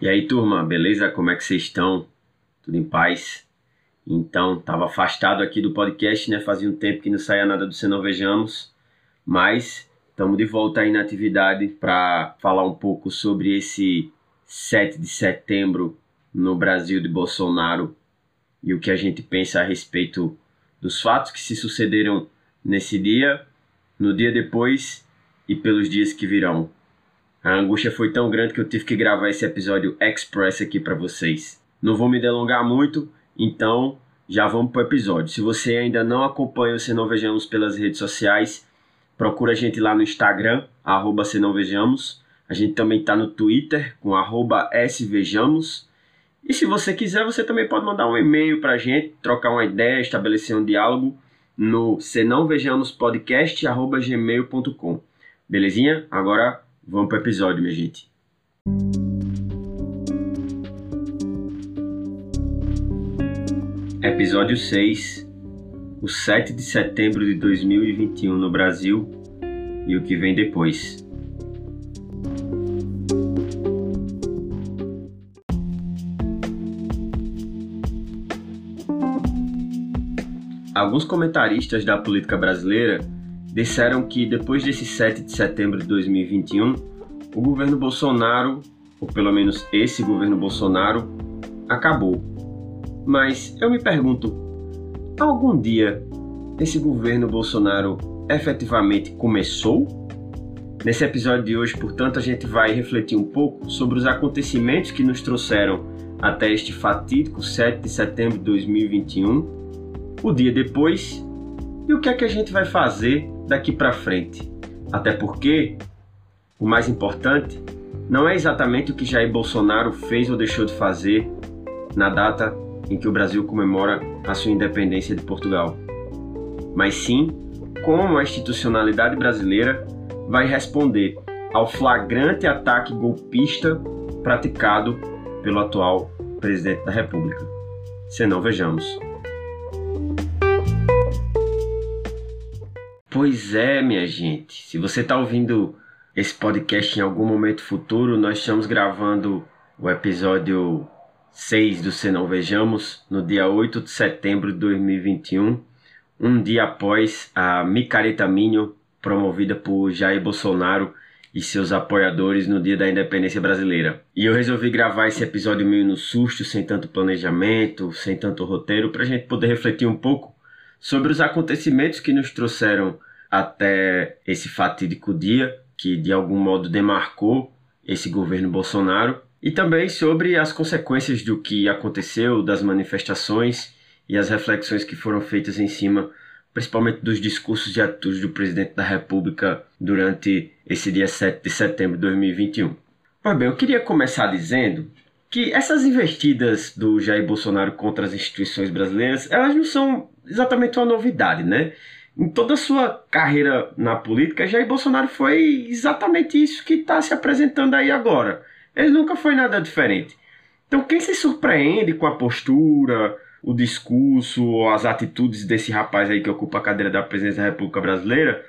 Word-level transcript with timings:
E 0.00 0.08
aí, 0.08 0.28
turma, 0.28 0.62
beleza? 0.62 1.10
Como 1.10 1.28
é 1.28 1.34
que 1.34 1.42
vocês 1.42 1.64
estão? 1.64 2.06
Tudo 2.62 2.76
em 2.76 2.84
paz? 2.84 3.44
Então, 4.06 4.60
tava 4.60 4.86
afastado 4.86 5.42
aqui 5.42 5.60
do 5.60 5.72
podcast, 5.72 6.30
né? 6.30 6.38
Fazia 6.38 6.70
um 6.70 6.76
tempo 6.76 7.02
que 7.02 7.10
não 7.10 7.18
saía 7.18 7.44
nada 7.44 7.66
do 7.66 7.72
Se 7.72 7.88
Vejamos, 8.00 8.72
mas 9.26 9.90
estamos 10.10 10.36
de 10.36 10.44
volta 10.44 10.82
aí 10.82 10.92
na 10.92 11.00
atividade 11.00 11.66
para 11.66 12.36
falar 12.38 12.64
um 12.64 12.76
pouco 12.76 13.10
sobre 13.10 13.56
esse 13.56 14.12
7 14.46 15.00
de 15.00 15.08
setembro 15.08 15.98
no 16.32 16.54
Brasil 16.54 17.02
de 17.02 17.08
Bolsonaro 17.08 17.96
e 18.62 18.72
o 18.72 18.78
que 18.78 18.92
a 18.92 18.96
gente 18.96 19.20
pensa 19.20 19.62
a 19.62 19.64
respeito 19.64 20.38
dos 20.80 21.02
fatos 21.02 21.32
que 21.32 21.40
se 21.40 21.56
sucederam 21.56 22.28
nesse 22.64 23.00
dia, 23.00 23.44
no 23.98 24.16
dia 24.16 24.30
depois 24.30 25.04
e 25.48 25.56
pelos 25.56 25.90
dias 25.90 26.12
que 26.12 26.24
virão. 26.24 26.70
A 27.42 27.54
angústia 27.54 27.92
foi 27.92 28.12
tão 28.12 28.28
grande 28.28 28.52
que 28.52 28.60
eu 28.60 28.68
tive 28.68 28.84
que 28.84 28.96
gravar 28.96 29.28
esse 29.28 29.44
episódio 29.44 29.96
express 30.00 30.60
aqui 30.60 30.80
para 30.80 30.94
vocês. 30.94 31.62
Não 31.80 31.96
vou 31.96 32.08
me 32.08 32.20
delongar 32.20 32.66
muito, 32.66 33.08
então 33.38 33.96
já 34.28 34.48
vamos 34.48 34.72
pro 34.72 34.82
episódio. 34.82 35.28
Se 35.28 35.40
você 35.40 35.76
ainda 35.76 36.02
não 36.02 36.24
acompanha 36.24 36.74
o 36.74 36.78
Se 36.78 36.92
Não 36.92 37.06
Vejamos 37.06 37.46
pelas 37.46 37.78
redes 37.78 37.98
sociais, 37.98 38.66
procura 39.16 39.52
a 39.52 39.54
gente 39.54 39.78
lá 39.78 39.94
no 39.94 40.02
Instagram, 40.02 40.64
arroba 40.84 41.22
Vejamos. 41.54 42.20
A 42.48 42.54
gente 42.54 42.74
também 42.74 42.98
está 43.00 43.14
no 43.14 43.28
Twitter, 43.28 43.96
com 44.00 44.16
arroba 44.16 44.68
SVejamos. 44.72 45.88
E 46.42 46.52
se 46.52 46.66
você 46.66 46.92
quiser, 46.92 47.24
você 47.24 47.44
também 47.44 47.68
pode 47.68 47.84
mandar 47.84 48.08
um 48.08 48.16
e-mail 48.16 48.60
para 48.60 48.72
a 48.72 48.78
gente, 48.78 49.14
trocar 49.22 49.50
uma 49.50 49.64
ideia, 49.64 50.00
estabelecer 50.00 50.56
um 50.56 50.64
diálogo 50.64 51.16
no 51.56 52.00
senãovejamospodcast.gmail.com. 52.00 55.00
Belezinha? 55.48 56.04
Agora 56.10 56.66
Vamos 56.90 57.10
pro 57.10 57.18
episódio, 57.18 57.62
minha 57.62 57.74
gente. 57.74 58.10
Episódio 64.02 64.56
6 64.56 65.28
O 66.00 66.08
7 66.08 66.54
de 66.54 66.62
setembro 66.62 67.26
de 67.26 67.34
2021 67.34 68.34
no 68.34 68.50
Brasil 68.50 69.06
e 69.86 69.96
o 69.98 70.02
que 70.02 70.16
vem 70.16 70.34
depois. 70.34 71.06
Alguns 80.74 81.04
comentaristas 81.04 81.84
da 81.84 81.98
política 81.98 82.38
brasileira 82.38 83.17
disseram 83.58 84.02
que 84.02 84.24
depois 84.24 84.62
desse 84.62 84.84
7 84.84 85.22
de 85.22 85.32
setembro 85.32 85.80
de 85.80 85.86
2021, 85.88 86.76
o 87.34 87.40
governo 87.40 87.76
Bolsonaro, 87.76 88.60
ou 89.00 89.08
pelo 89.08 89.32
menos 89.32 89.66
esse 89.72 90.00
governo 90.04 90.36
Bolsonaro, 90.36 91.08
acabou. 91.68 92.22
Mas 93.04 93.56
eu 93.60 93.68
me 93.68 93.80
pergunto, 93.80 94.32
algum 95.18 95.60
dia 95.60 96.00
esse 96.60 96.78
governo 96.78 97.26
Bolsonaro 97.26 97.98
efetivamente 98.30 99.10
começou? 99.10 99.88
Nesse 100.84 101.02
episódio 101.02 101.44
de 101.44 101.56
hoje, 101.56 101.76
portanto, 101.76 102.20
a 102.20 102.22
gente 102.22 102.46
vai 102.46 102.72
refletir 102.72 103.18
um 103.18 103.24
pouco 103.24 103.68
sobre 103.68 103.98
os 103.98 104.06
acontecimentos 104.06 104.92
que 104.92 105.02
nos 105.02 105.20
trouxeram 105.20 105.84
até 106.22 106.52
este 106.52 106.72
fatídico 106.72 107.42
7 107.42 107.80
de 107.80 107.88
setembro 107.88 108.38
de 108.38 108.44
2021, 108.44 110.14
o 110.22 110.32
dia 110.32 110.52
depois 110.52 111.24
e 111.88 111.92
o 111.92 112.00
que 112.00 112.08
é 112.08 112.12
que 112.12 112.24
a 112.24 112.28
gente 112.28 112.52
vai 112.52 112.64
fazer 112.64 113.36
daqui 113.48 113.72
para 113.72 113.92
frente. 113.92 114.48
Até 114.92 115.12
porque 115.12 115.76
o 116.58 116.66
mais 116.66 116.88
importante 116.88 117.60
não 118.08 118.28
é 118.28 118.34
exatamente 118.34 118.92
o 118.92 118.94
que 118.94 119.04
Jair 119.04 119.30
Bolsonaro 119.30 119.92
fez 119.92 120.30
ou 120.30 120.36
deixou 120.36 120.64
de 120.64 120.72
fazer 120.74 121.28
na 121.96 122.08
data 122.08 122.54
em 122.88 122.96
que 122.96 123.08
o 123.08 123.12
Brasil 123.12 123.44
comemora 123.44 124.00
a 124.26 124.34
sua 124.34 124.52
independência 124.52 125.14
de 125.14 125.22
Portugal, 125.22 125.76
mas 126.74 126.94
sim 126.94 127.28
como 127.84 128.16
a 128.16 128.22
institucionalidade 128.22 129.16
brasileira 129.16 129.86
vai 130.28 130.46
responder 130.46 131.18
ao 131.52 131.66
flagrante 131.66 132.46
ataque 132.46 132.92
golpista 132.94 133.80
praticado 134.22 134.98
pelo 135.42 135.60
atual 135.60 136.10
presidente 136.40 136.84
da 136.84 136.92
República. 136.92 137.46
Senão, 138.08 138.40
vejamos. 138.40 139.07
Pois 143.20 143.52
é, 143.52 143.82
minha 143.82 144.06
gente. 144.06 144.62
Se 144.62 144.78
você 144.78 145.00
está 145.00 145.18
ouvindo 145.18 145.74
esse 146.14 146.32
podcast 146.32 146.96
em 146.96 147.02
algum 147.02 147.26
momento 147.26 147.62
futuro, 147.62 148.16
nós 148.16 148.38
estamos 148.38 148.64
gravando 148.64 149.44
o 149.76 149.90
episódio 149.90 150.86
6 151.32 151.82
do 151.82 151.90
Se 151.90 152.12
Não 152.12 152.28
Vejamos 152.28 153.04
no 153.10 153.20
dia 153.20 153.48
8 153.48 153.80
de 153.80 153.90
setembro 153.90 154.52
de 154.52 154.60
2021, 154.60 155.60
um 156.20 156.40
dia 156.40 156.62
após 156.62 157.32
a 157.34 157.64
Micareta 157.64 158.28
Minho, 158.28 158.76
promovida 159.02 159.56
por 159.56 159.90
Jair 159.90 160.22
Bolsonaro 160.22 160.94
e 161.34 161.42
seus 161.42 161.72
apoiadores 161.72 162.46
no 162.46 162.62
dia 162.62 162.76
da 162.76 162.88
independência 162.88 163.40
brasileira. 163.40 164.00
E 164.14 164.26
eu 164.26 164.32
resolvi 164.32 164.70
gravar 164.70 165.08
esse 165.08 165.24
episódio 165.24 165.66
meio 165.66 165.84
no 165.84 165.96
susto, 165.96 166.44
sem 166.44 166.64
tanto 166.64 166.86
planejamento, 166.86 167.92
sem 167.92 168.16
tanto 168.16 168.44
roteiro, 168.44 168.90
para 168.90 169.02
a 169.02 169.06
gente 169.06 169.26
poder 169.26 169.48
refletir 169.48 169.88
um 169.88 169.96
pouco 169.96 170.32
sobre 170.78 171.10
os 171.10 171.20
acontecimentos 171.20 171.98
que 171.98 172.12
nos 172.12 172.30
trouxeram 172.30 172.96
até 173.30 174.18
esse 174.26 174.48
fatídico 174.48 175.12
dia, 175.12 175.54
que 175.76 175.96
de 175.96 176.12
algum 176.12 176.38
modo 176.38 176.68
demarcou 176.68 177.52
esse 177.86 178.08
governo 178.08 178.50
Bolsonaro, 178.50 179.20
e 179.42 179.50
também 179.50 179.88
sobre 179.88 180.36
as 180.36 180.52
consequências 180.52 181.22
do 181.22 181.40
que 181.40 181.68
aconteceu, 181.68 182.42
das 182.42 182.62
manifestações 182.62 183.72
e 184.08 184.16
as 184.16 184.28
reflexões 184.28 184.84
que 184.84 184.96
foram 184.96 185.20
feitas 185.20 185.58
em 185.60 185.68
cima, 185.68 186.10
principalmente 186.52 187.00
dos 187.00 187.20
discursos 187.20 187.76
e 187.76 187.80
atitudes 187.80 188.20
do 188.20 188.30
presidente 188.30 188.74
da 188.74 188.82
República 188.82 189.62
durante 189.80 190.52
esse 190.66 190.90
dia 190.90 191.06
7 191.06 191.42
de 191.42 191.50
setembro 191.50 191.96
de 191.96 192.02
2021. 192.02 192.74
Pois 193.22 193.36
bem, 193.36 193.48
eu 193.48 193.56
queria 193.56 193.80
começar 193.80 194.26
dizendo 194.26 194.90
que 195.30 195.52
essas 195.52 195.84
investidas 195.84 196.74
do 196.76 196.98
Jair 196.98 197.26
Bolsonaro 197.26 197.72
contra 197.72 198.06
as 198.06 198.14
instituições 198.14 198.70
brasileiras, 198.70 199.30
elas 199.30 199.54
não 199.54 199.64
são 199.64 200.10
exatamente 200.26 200.78
uma 200.78 200.86
novidade, 200.86 201.44
né? 201.44 201.72
Em 202.18 202.28
toda 202.28 202.54
a 202.54 202.56
sua 202.56 203.04
carreira 203.10 203.70
na 203.76 203.94
política, 203.94 204.46
Jair 204.46 204.66
Bolsonaro 204.66 205.06
foi 205.06 205.66
exatamente 205.68 206.42
isso 206.42 206.64
que 206.64 206.74
está 206.74 207.00
se 207.00 207.14
apresentando 207.14 207.74
aí 207.74 207.92
agora. 207.92 208.42
Ele 208.74 208.90
nunca 208.90 209.14
foi 209.14 209.36
nada 209.36 209.60
diferente. 209.60 210.18
Então, 210.66 210.82
quem 210.82 210.98
se 210.98 211.14
surpreende 211.14 211.94
com 211.94 212.06
a 212.06 212.16
postura, 212.16 213.16
o 213.40 213.54
discurso, 213.54 214.68
as 214.68 214.84
atitudes 214.84 215.44
desse 215.44 215.70
rapaz 215.70 216.10
aí 216.10 216.20
que 216.20 216.28
ocupa 216.28 216.58
a 216.58 216.60
cadeira 216.60 216.90
da 216.90 217.02
presidência 217.02 217.42
da 217.42 217.50
República 217.50 217.80
Brasileira, 217.80 218.44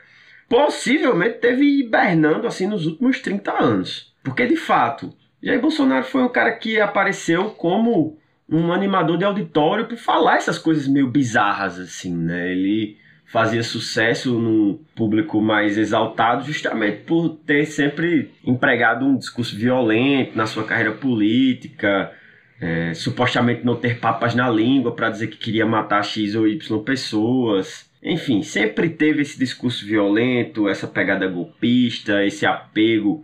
possivelmente 0.50 1.38
teve 1.38 1.64
hibernando 1.80 2.48
assim 2.48 2.66
nos 2.66 2.88
últimos 2.88 3.20
30 3.22 3.52
anos. 3.52 4.14
Porque, 4.24 4.48
de 4.48 4.56
fato, 4.56 5.14
Jair 5.44 5.62
Bolsonaro 5.62 6.06
foi 6.06 6.24
um 6.24 6.30
cara 6.30 6.52
que 6.54 6.82
apareceu 6.82 7.52
como 7.52 8.18
um 8.50 8.74
animador 8.74 9.16
de 9.18 9.24
auditório 9.24 9.86
por 9.86 9.98
falar 9.98 10.38
essas 10.38 10.58
coisas 10.58 10.88
meio 10.88 11.08
bizarras, 11.08 11.78
assim, 11.78 12.16
né? 12.16 12.52
Ele 12.52 12.98
fazia 13.32 13.62
sucesso 13.62 14.40
no 14.40 14.80
público 14.96 15.40
mais 15.40 15.78
exaltado 15.78 16.44
justamente 16.46 17.04
por 17.04 17.30
ter 17.46 17.66
sempre 17.66 18.32
empregado 18.44 19.06
um 19.06 19.16
discurso 19.16 19.56
violento 19.56 20.36
na 20.36 20.48
sua 20.48 20.64
carreira 20.64 20.94
política, 20.94 22.12
é, 22.60 22.94
supostamente 22.94 23.64
não 23.64 23.76
ter 23.76 24.00
papas 24.00 24.34
na 24.34 24.50
língua 24.50 24.96
para 24.96 25.12
dizer 25.12 25.28
que 25.28 25.38
queria 25.38 25.66
matar 25.66 26.04
X 26.04 26.36
ou 26.36 26.48
Y 26.48 26.84
pessoas. 26.84 27.90
Enfim, 28.02 28.42
sempre 28.42 28.90
teve 28.90 29.22
esse 29.22 29.38
discurso 29.38 29.86
violento, 29.86 30.68
essa 30.68 30.88
pegada 30.88 31.28
golpista, 31.28 32.26
esse 32.26 32.46
apego 32.48 33.24